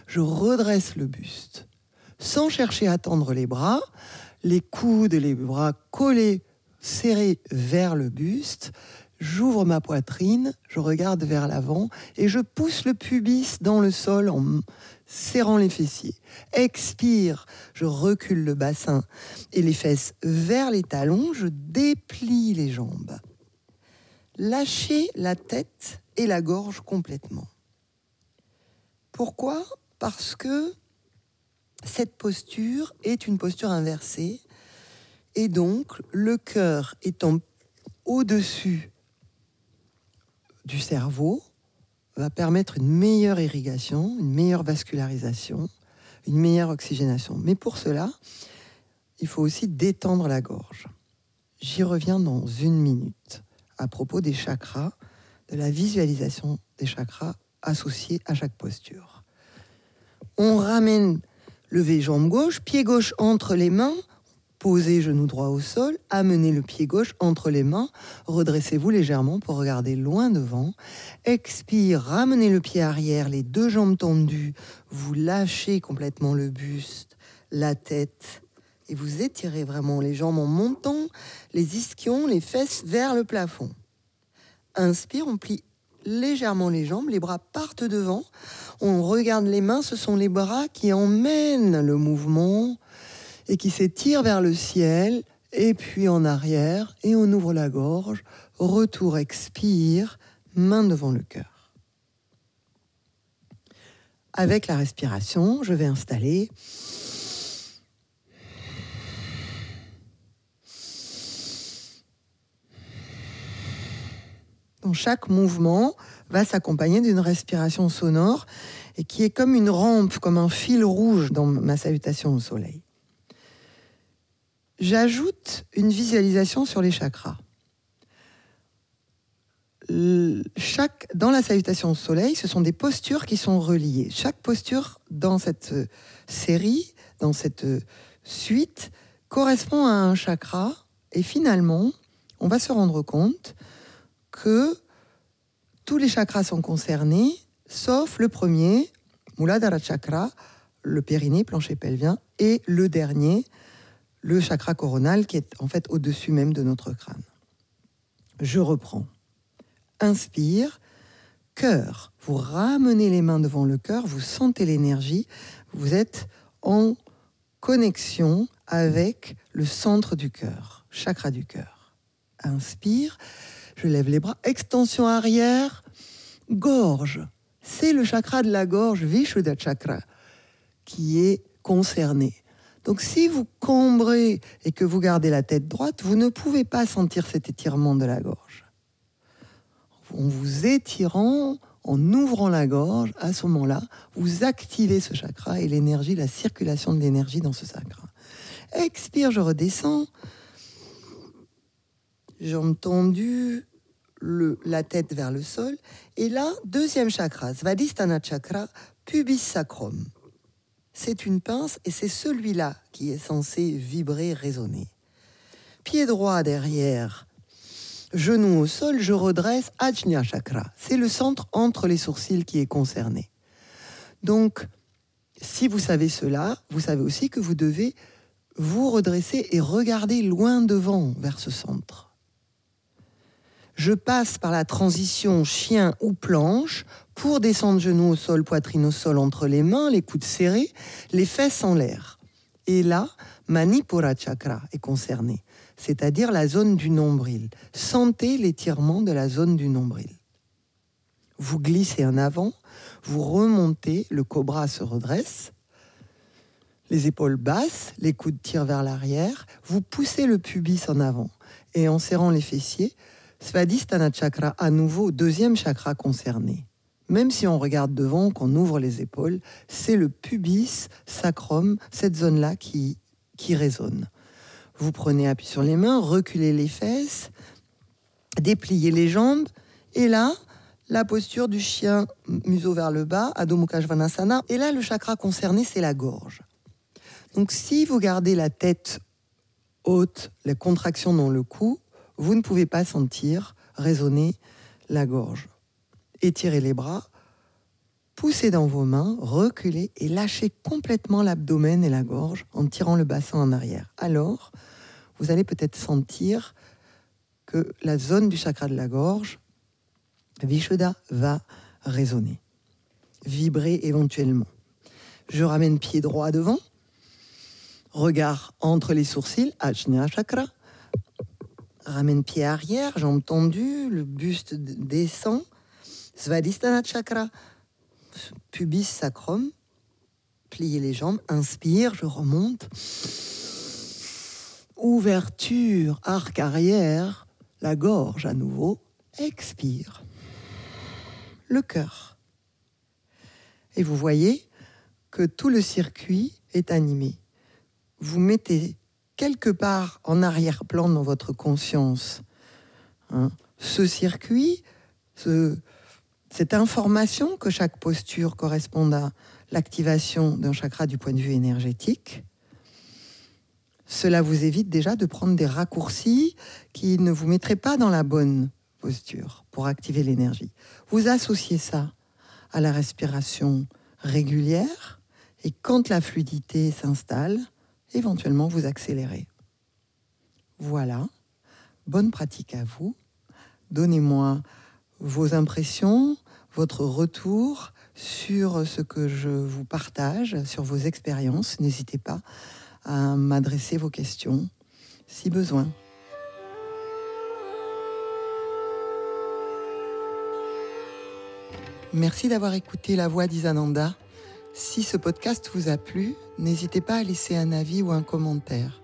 je 0.06 0.22
redresse 0.22 0.96
le 0.96 1.06
buste. 1.06 1.68
Sans 2.18 2.50
chercher 2.50 2.88
à 2.88 2.98
tendre 2.98 3.34
les 3.34 3.46
bras, 3.46 3.82
les 4.44 4.62
coudes 4.62 5.14
et 5.14 5.20
les 5.20 5.36
bras 5.36 5.74
collés, 5.92 6.44
serrés 6.80 7.40
vers 7.52 7.96
le 7.96 8.10
buste. 8.10 8.72
J'ouvre 9.20 9.66
ma 9.66 9.82
poitrine, 9.82 10.54
je 10.70 10.80
regarde 10.80 11.24
vers 11.24 11.48
l'avant 11.48 11.90
et 12.16 12.28
je 12.28 12.40
pousse 12.40 12.86
le 12.86 12.94
pubis 12.94 13.58
dans 13.62 13.82
le 13.82 13.92
sol 13.92 14.30
en 14.30 14.62
serrant 15.08 15.58
les 15.58 15.70
fessiers. 15.70 16.16
Expire, 16.54 17.46
je 17.74 17.86
recule 17.86 18.44
le 18.44 18.54
bassin 18.54 19.04
et 19.54 19.62
les 19.62 19.74
fesses 19.74 20.14
vers 20.22 20.70
les 20.70 20.84
talons, 20.84 21.34
je 21.34 21.48
déplie 21.48 22.54
les 22.54 22.70
jambes. 22.70 23.18
Lâchez 24.38 25.10
la 25.16 25.36
tête 25.36 26.02
et 26.18 26.28
la 26.28 26.42
gorge 26.42 26.82
complètement. 26.82 27.48
Pourquoi? 29.12 29.66
Parce 29.98 30.36
que 30.36 30.74
cette 31.84 32.16
posture 32.18 32.94
est 33.04 33.26
une 33.26 33.38
posture 33.38 33.72
inversée 33.72 34.42
et 35.34 35.48
donc 35.48 35.94
le 36.12 36.38
cœur 36.38 36.96
étant 37.02 37.40
au-dessus 38.06 38.92
du 40.66 40.80
cerveau 40.80 41.42
va 42.18 42.30
permettre 42.30 42.78
une 42.78 42.88
meilleure 42.88 43.40
irrigation, 43.40 44.18
une 44.20 44.34
meilleure 44.34 44.64
vascularisation, 44.64 45.70
une 46.28 46.38
meilleure 46.38 46.70
oxygénation. 46.70 47.38
Mais 47.38 47.56
pour 47.56 47.78
cela, 47.78 48.12
il 49.20 49.28
faut 49.28 49.42
aussi 49.42 49.68
détendre 49.68 50.28
la 50.28 50.42
gorge. 50.42 50.88
J'y 51.60 51.84
reviens 51.84 52.20
dans 52.20 52.46
une 52.46 52.80
minute 52.80 53.44
à 53.78 53.88
propos 53.88 54.22
des 54.22 54.34
chakras, 54.34 54.92
de 55.50 55.56
la 55.56 55.72
visualisation 55.72 56.60
des 56.78 56.86
chakras 56.86 57.36
associés 57.62 58.20
à 58.26 58.34
chaque 58.34 58.56
posture. 58.56 59.24
On 60.38 60.58
ramène 60.58 61.22
lever 61.70 62.02
jambe 62.02 62.30
gauche, 62.30 62.62
pied 62.62 62.84
gauche 62.84 63.14
entre 63.18 63.56
les 63.56 63.70
mains, 63.70 63.96
Posez 64.60 65.02
genou 65.02 65.28
droit 65.28 65.50
au 65.50 65.60
sol, 65.60 65.98
amenez 66.10 66.52
le 66.52 66.64
pied 66.64 66.88
gauche 66.88 67.14
entre 67.20 67.52
les 67.52 67.64
mains, 67.64 67.90
redressez-vous 68.26 68.90
légèrement 68.90 69.40
pour 69.40 69.58
regarder 69.58 69.96
loin 69.96 70.32
devant. 70.32 70.74
Expire, 71.26 72.02
ramenez 72.02 72.50
le 72.50 72.60
pied 72.60 72.82
arrière, 72.82 73.30
les 73.30 73.44
deux 73.44 73.70
jambes 73.70 73.98
tendues, 73.98 74.56
vous 74.90 75.14
lâchez 75.14 75.80
complètement 75.80 76.34
le 76.34 76.50
buste, 76.50 77.18
la 77.52 77.76
tête. 77.76 78.42
Et 78.90 78.96
vous 78.96 79.22
étirez 79.22 79.64
vraiment 79.64 80.02
les 80.02 80.16
jambes 80.16 80.40
en 80.40 80.48
montant 80.48 81.08
les 81.54 81.78
ischions, 81.78 82.26
les 82.26 82.42
fesses 82.42 82.84
vers 82.84 83.14
le 83.14 83.26
plafond. 83.26 83.70
Inspire, 84.76 85.28
on 85.28 85.38
plie 85.38 85.64
légèrement 86.06 86.70
les 86.70 86.86
jambes, 86.86 87.10
les 87.10 87.20
bras 87.20 87.38
partent 87.38 87.84
devant, 87.84 88.24
on 88.82 89.04
regarde 89.04 89.46
les 89.46 89.62
mains, 89.62 89.82
ce 89.82 89.96
sont 89.96 90.16
les 90.16 90.30
bras 90.30 90.68
qui 90.72 90.94
emmènent 90.94 91.82
le 91.82 91.96
mouvement 91.96 92.78
et 93.48 93.58
qui 93.58 93.70
s'étire 93.70 94.24
vers 94.24 94.42
le 94.42 94.54
ciel, 94.54 95.24
et 95.54 95.74
puis 95.74 96.08
en 96.08 96.26
arrière, 96.26 96.96
et 97.04 97.16
on 97.16 97.32
ouvre 97.32 97.54
la 97.54 97.70
gorge, 97.70 98.24
retour, 98.58 99.18
expire, 99.18 100.20
main 100.56 100.84
devant 100.84 101.12
le 101.12 101.22
cœur. 101.22 101.72
Avec 104.34 104.68
la 104.68 104.76
respiration, 104.76 105.64
je 105.64 105.74
vais 105.74 105.86
installer 105.86 106.50
Donc 114.88 114.96
chaque 114.96 115.28
mouvement 115.28 115.96
va 116.30 116.46
s'accompagner 116.46 117.02
d'une 117.02 117.20
respiration 117.20 117.90
sonore 117.90 118.46
et 118.96 119.04
qui 119.04 119.24
est 119.24 119.30
comme 119.30 119.54
une 119.54 119.70
rampe, 119.70 120.18
comme 120.20 120.38
un 120.38 120.48
fil 120.48 120.86
rouge 120.86 121.34
dans 121.34 121.46
ma 121.46 121.76
salutation 121.76 122.34
au 122.34 122.40
soleil. 122.40 122.87
J'ajoute 124.80 125.66
une 125.74 125.90
visualisation 125.90 126.66
sur 126.66 126.82
les 126.82 126.92
chakras. 126.92 127.38
Chaque, 130.58 131.08
dans 131.16 131.32
la 131.32 131.42
salutation 131.42 131.92
au 131.92 131.96
soleil, 131.96 132.36
ce 132.36 132.48
sont 132.48 132.62
des 132.62 132.74
postures 132.74 133.26
qui 133.26 133.38
sont 133.38 133.60
reliées. 133.60 134.10
Chaque 134.12 134.38
posture 134.42 135.00
dans 135.10 135.38
cette 135.38 135.72
euh, 135.72 135.86
série, 136.28 136.94
dans 137.20 137.32
cette 137.32 137.64
euh, 137.64 137.80
suite, 138.24 138.92
correspond 139.30 139.86
à 139.86 139.92
un 139.92 140.14
chakra. 140.14 140.74
Et 141.14 141.24
finalement, 141.24 141.94
on 142.40 142.50
va 142.50 142.60
se 142.60 142.72
rendre 142.72 143.02
compte 143.02 143.56
que 144.32 144.78
tous 145.86 145.98
les 145.98 146.10
chakras 146.10 146.44
sont 146.44 146.62
concernés, 146.62 147.32
sauf 147.66 148.20
le 148.20 148.28
premier, 148.28 148.92
Muladhara 149.40 149.80
Chakra, 149.80 150.30
le 150.84 151.02
périnée, 151.02 151.46
plancher 151.46 151.78
pelvien, 151.78 152.20
et 152.40 152.62
le 152.66 152.90
dernier, 152.90 153.46
le 154.28 154.42
chakra 154.42 154.74
coronal 154.74 155.26
qui 155.26 155.38
est 155.38 155.54
en 155.60 155.70
fait 155.70 155.86
au-dessus 155.88 156.34
même 156.34 156.52
de 156.52 156.62
notre 156.62 156.92
crâne. 156.92 157.24
Je 158.42 158.60
reprends. 158.60 159.06
Inspire, 160.02 160.82
cœur. 161.56 162.12
Vous 162.20 162.36
ramenez 162.36 163.10
les 163.10 163.22
mains 163.22 163.40
devant 163.40 163.64
le 163.64 163.78
cœur, 163.78 164.06
vous 164.06 164.20
sentez 164.20 164.66
l'énergie, 164.66 165.28
vous 165.72 165.94
êtes 165.94 166.28
en 166.62 166.96
connexion 167.62 168.50
avec 168.68 169.38
le 169.54 169.64
centre 169.64 170.18
du 170.18 170.30
cœur, 170.30 170.86
chakra 170.90 171.32
du 171.32 171.46
cœur. 171.46 171.96
Inspire, 172.44 173.18
je 173.78 173.88
lève 173.88 174.10
les 174.10 174.20
bras, 174.20 174.36
extension 174.44 175.08
arrière, 175.08 175.86
gorge. 176.52 177.26
C'est 177.62 177.94
le 177.94 178.04
chakra 178.04 178.44
de 178.44 178.52
la 178.52 178.66
gorge, 178.66 179.06
Vishuddha 179.06 179.56
chakra, 179.58 180.02
qui 180.84 181.20
est 181.20 181.46
concerné. 181.62 182.34
Donc 182.88 183.02
si 183.02 183.28
vous 183.28 183.46
cambrez 183.60 184.40
et 184.64 184.72
que 184.72 184.86
vous 184.86 185.02
gardez 185.02 185.30
la 185.30 185.44
tête 185.44 185.68
droite, 185.68 186.04
vous 186.04 186.16
ne 186.16 186.30
pouvez 186.30 186.64
pas 186.64 186.86
sentir 186.86 187.28
cet 187.28 187.50
étirement 187.50 187.96
de 187.96 188.06
la 188.06 188.22
gorge. 188.22 188.66
En 190.18 190.30
vous 190.30 190.66
étirant, 190.66 191.58
en 191.84 192.14
ouvrant 192.14 192.48
la 192.48 192.66
gorge, 192.66 193.12
à 193.18 193.34
ce 193.34 193.46
moment-là, 193.46 193.82
vous 194.16 194.46
activez 194.46 195.02
ce 195.02 195.14
chakra 195.14 195.60
et 195.60 195.68
l'énergie, 195.68 196.16
la 196.16 196.30
circulation 196.30 196.94
de 196.94 197.02
l'énergie 197.02 197.42
dans 197.42 197.52
ce 197.52 197.66
chakra. 197.66 198.08
Expire, 198.72 199.32
je 199.32 199.42
redescends. 199.42 200.08
Jambes 202.40 202.80
tendues, 202.80 203.68
le, 204.22 204.60
la 204.64 204.84
tête 204.84 205.14
vers 205.14 205.32
le 205.32 205.42
sol. 205.42 205.76
Et 206.16 206.30
là, 206.30 206.54
deuxième 206.64 207.10
chakra, 207.10 207.54
Svadhisthana 207.54 208.22
chakra, 208.24 208.70
pubis 209.04 209.40
sacrum 209.40 210.06
c'est 210.98 211.28
une 211.28 211.42
pince 211.42 211.80
et 211.86 211.92
c'est 211.92 212.08
celui-là 212.08 212.76
qui 212.92 213.12
est 213.12 213.20
censé 213.20 213.72
vibrer, 213.72 214.34
résonner. 214.34 214.88
Pied 215.84 216.08
droit 216.08 216.42
derrière, 216.42 217.28
genou 218.14 218.60
au 218.60 218.66
sol, 218.66 219.00
je 219.00 219.14
redresse 219.14 219.72
Ajna 219.78 220.24
Chakra. 220.24 220.74
C'est 220.76 220.98
le 220.98 221.08
centre 221.08 221.48
entre 221.52 221.88
les 221.88 221.98
sourcils 221.98 222.46
qui 222.46 222.58
est 222.58 222.66
concerné. 222.66 223.30
Donc, 224.24 224.68
si 225.40 225.68
vous 225.68 225.78
savez 225.78 226.10
cela, 226.10 226.58
vous 226.72 226.80
savez 226.80 227.04
aussi 227.04 227.30
que 227.30 227.40
vous 227.40 227.54
devez 227.54 227.94
vous 228.58 228.90
redresser 228.90 229.48
et 229.52 229.60
regarder 229.60 230.24
loin 230.24 230.62
devant 230.62 231.14
vers 231.20 231.40
ce 231.40 231.52
centre 231.52 232.07
je 233.78 233.94
passe 233.94 234.40
par 234.40 234.52
la 234.52 234.66
transition 234.66 235.44
chien 235.44 235.94
ou 236.02 236.14
planche 236.14 236.86
pour 237.14 237.40
descendre 237.40 237.80
genoux 237.80 238.10
au 238.10 238.16
sol, 238.16 238.44
poitrine 238.44 238.86
au 238.86 238.92
sol 238.92 239.20
entre 239.20 239.48
les 239.48 239.62
mains, 239.62 239.92
les 239.92 240.02
coudes 240.02 240.24
serrés, 240.24 240.74
les 241.12 241.26
fesses 241.26 241.64
en 241.64 241.76
l'air. 241.76 242.20
Et 242.66 242.82
là, 242.82 243.08
Manipura 243.48 244.16
Chakra 244.16 244.64
est 244.74 244.80
concerné, 244.80 245.44
c'est-à-dire 245.78 246.32
la 246.32 246.48
zone 246.48 246.76
du 246.76 246.90
nombril. 246.90 247.50
Sentez 247.72 248.38
l'étirement 248.38 249.04
de 249.04 249.12
la 249.12 249.30
zone 249.30 249.56
du 249.56 249.70
nombril. 249.70 250.10
Vous 251.38 251.60
glissez 251.60 252.04
en 252.04 252.18
avant, 252.18 252.54
vous 253.04 253.22
remontez, 253.22 254.08
le 254.10 254.24
cobra 254.24 254.68
se 254.68 254.84
redresse, 254.84 255.54
les 256.90 257.06
épaules 257.06 257.36
basses, 257.36 257.94
les 258.00 258.14
coudes 258.14 258.42
tirent 258.42 258.66
vers 258.66 258.82
l'arrière, 258.82 259.46
vous 259.66 259.82
poussez 259.82 260.26
le 260.26 260.40
pubis 260.40 260.90
en 260.90 261.00
avant 261.00 261.30
et 261.76 261.88
en 261.88 262.00
serrant 262.00 262.32
les 262.32 262.42
fessiers, 262.42 262.94
Svadhisthana 263.40 264.12
chakra, 264.12 264.56
à 264.58 264.72
nouveau, 264.72 265.12
deuxième 265.12 265.56
chakra 265.56 265.96
concerné. 265.96 266.66
Même 267.10 267.32
si 267.32 267.48
on 267.48 267.58
regarde 267.58 267.94
devant, 267.94 268.32
qu'on 268.32 268.54
ouvre 268.56 268.80
les 268.80 269.02
épaules, 269.02 269.40
c'est 269.68 269.96
le 269.96 270.10
pubis 270.10 270.90
sacrum, 271.06 271.78
cette 271.92 272.16
zone-là 272.16 272.56
qui, 272.56 272.98
qui 273.38 273.56
résonne. 273.56 274.10
Vous 274.78 274.92
prenez 274.92 275.28
appui 275.28 275.46
sur 275.46 275.64
les 275.64 275.76
mains, 275.76 276.00
reculez 276.00 276.54
les 276.54 276.68
fesses, 276.68 277.32
dépliez 278.42 278.92
les 278.92 279.08
jambes, 279.08 279.48
et 279.94 280.08
là, 280.08 280.34
la 280.90 281.06
posture 281.06 281.48
du 281.48 281.60
chien 281.60 282.08
museau 282.46 282.74
vers 282.74 282.92
le 282.92 283.06
bas, 283.06 283.32
Adho 283.36 283.58
Mukha 283.58 283.82
Svanasana. 283.82 284.42
Et 284.50 284.58
là, 284.58 284.72
le 284.72 284.82
chakra 284.82 285.16
concerné, 285.16 285.64
c'est 285.64 285.82
la 285.82 285.94
gorge. 285.94 286.42
Donc, 287.36 287.52
si 287.52 287.86
vous 287.86 288.00
gardez 288.00 288.36
la 288.36 288.50
tête 288.50 289.00
haute, 289.84 290.32
les 290.46 290.56
contractions 290.56 291.14
dans 291.14 291.30
le 291.30 291.44
cou, 291.44 291.80
vous 292.18 292.36
ne 292.36 292.42
pouvez 292.42 292.66
pas 292.66 292.86
sentir 292.86 293.56
résonner 293.76 294.36
la 294.90 295.06
gorge. 295.06 295.48
Étirez 296.22 296.62
les 296.62 296.74
bras, 296.74 297.10
Poussez 298.18 298.50
dans 298.50 298.66
vos 298.66 298.84
mains, 298.84 299.16
reculez 299.20 299.92
et 299.96 300.10
lâchez 300.10 300.52
complètement 300.64 301.22
l'abdomen 301.22 301.84
et 301.84 301.90
la 301.90 302.02
gorge 302.02 302.48
en 302.52 302.66
tirant 302.66 302.96
le 302.96 303.04
bassin 303.04 303.38
en 303.38 303.52
arrière. 303.52 303.94
Alors, 303.96 304.52
vous 305.20 305.30
allez 305.30 305.44
peut-être 305.44 305.76
sentir 305.76 306.56
que 307.46 307.76
la 307.84 308.00
zone 308.00 308.28
du 308.28 308.36
chakra 308.36 308.68
de 308.68 308.74
la 308.74 308.88
gorge, 308.88 309.38
Vishuddha, 310.42 310.96
va 311.12 311.42
résonner, 311.84 312.42
vibrer 313.24 313.82
éventuellement. 313.84 314.48
Je 315.30 315.44
ramène 315.44 315.78
pied 315.78 316.02
droit 316.02 316.32
devant, 316.32 316.58
regard 317.92 318.56
entre 318.62 318.96
les 318.96 319.04
sourcils, 319.04 319.54
Ajna 319.60 320.08
Chakra. 320.08 320.46
Ramène 321.88 322.22
pied 322.22 322.44
arrière, 322.44 322.98
jambes 322.98 323.24
tendues, 323.24 323.90
le 323.90 324.04
buste 324.04 324.54
descend, 324.54 325.42
Svadhisthana 326.16 326.84
Chakra, 326.84 327.30
pubis 328.52 328.84
sacrum. 328.84 329.52
Pliez 330.50 330.82
les 330.82 330.94
jambes, 330.94 331.22
inspire, 331.30 331.96
je 331.96 332.06
remonte. 332.06 332.68
Ouverture, 334.76 336.02
arc 336.04 336.40
arrière, 336.40 337.26
la 337.62 337.78
gorge 337.78 338.26
à 338.26 338.34
nouveau, 338.34 338.80
expire. 339.18 340.04
Le 341.48 341.62
cœur. 341.62 342.18
Et 343.78 343.84
vous 343.84 343.96
voyez 343.96 344.46
que 345.10 345.24
tout 345.24 345.48
le 345.48 345.62
circuit 345.62 346.34
est 346.54 346.70
animé. 346.70 347.16
Vous 348.00 348.20
mettez 348.20 348.76
quelque 349.18 349.50
part 349.50 350.00
en 350.04 350.24
arrière-plan 350.24 350.88
dans 350.88 351.04
votre 351.04 351.34
conscience 351.34 352.22
hein, 353.10 353.30
ce 353.58 353.86
circuit, 353.86 354.64
cette 356.30 356.54
information 356.54 357.36
que 357.38 357.50
chaque 357.50 357.80
posture 357.80 358.36
corresponde 358.36 358.94
à 358.94 359.12
l'activation 359.52 360.38
d'un 360.38 360.54
chakra 360.54 360.86
du 360.86 360.98
point 360.98 361.14
de 361.14 361.20
vue 361.20 361.34
énergétique. 361.34 362.24
Cela 363.88 364.22
vous 364.22 364.44
évite 364.44 364.70
déjà 364.70 364.96
de 364.96 365.06
prendre 365.06 365.36
des 365.36 365.46
raccourcis 365.46 366.36
qui 366.74 367.00
ne 367.00 367.12
vous 367.12 367.26
mettraient 367.26 367.56
pas 367.56 367.78
dans 367.78 367.90
la 367.90 368.04
bonne 368.04 368.52
posture 368.80 369.46
pour 369.50 369.66
activer 369.66 370.04
l'énergie. 370.04 370.52
Vous 370.90 371.08
associez 371.08 371.58
ça 371.58 371.92
à 372.52 372.62
la 372.62 372.72
respiration 372.72 373.66
régulière, 374.00 375.02
et 375.44 375.52
quand 375.52 375.90
la 375.90 376.02
fluidité 376.02 376.72
s'installe, 376.72 377.40
éventuellement 377.94 378.48
vous 378.48 378.66
accélérez. 378.66 379.28
Voilà, 380.60 381.08
bonne 381.86 382.12
pratique 382.12 382.56
à 382.56 382.64
vous. 382.64 382.96
Donnez-moi 383.72 384.42
vos 385.00 385.34
impressions, 385.34 386.18
votre 386.54 386.84
retour 386.84 387.74
sur 387.94 388.66
ce 388.66 388.82
que 388.82 389.08
je 389.08 389.30
vous 389.30 389.66
partage, 389.66 390.44
sur 390.46 390.64
vos 390.64 390.78
expériences. 390.78 391.60
N'hésitez 391.60 391.98
pas 391.98 392.22
à 392.86 393.16
m'adresser 393.16 393.78
vos 393.78 393.90
questions 393.90 394.50
si 395.08 395.30
besoin. 395.30 395.68
Merci 401.94 402.28
d'avoir 402.28 402.54
écouté 402.54 402.96
la 402.96 403.08
voix 403.08 403.28
d'Isananda. 403.28 403.96
Si 404.60 404.82
ce 404.82 404.98
podcast 404.98 405.52
vous 405.54 405.70
a 405.70 405.78
plu, 405.78 406.16
n'hésitez 406.40 406.82
pas 406.82 406.96
à 406.96 407.04
laisser 407.04 407.38
un 407.38 407.52
avis 407.52 407.84
ou 407.84 407.92
un 407.92 408.02
commentaire. 408.02 408.82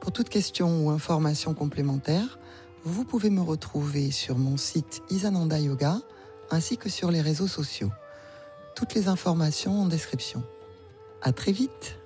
Pour 0.00 0.10
toute 0.10 0.28
question 0.28 0.84
ou 0.84 0.90
information 0.90 1.54
complémentaire, 1.54 2.40
vous 2.82 3.04
pouvez 3.04 3.30
me 3.30 3.40
retrouver 3.40 4.10
sur 4.10 4.36
mon 4.36 4.56
site 4.56 5.02
Isananda 5.10 5.60
Yoga 5.60 6.00
ainsi 6.50 6.78
que 6.78 6.88
sur 6.88 7.12
les 7.12 7.20
réseaux 7.20 7.46
sociaux. 7.46 7.92
Toutes 8.74 8.94
les 8.94 9.06
informations 9.06 9.82
en 9.82 9.86
description. 9.86 10.42
À 11.22 11.30
très 11.30 11.52
vite! 11.52 11.96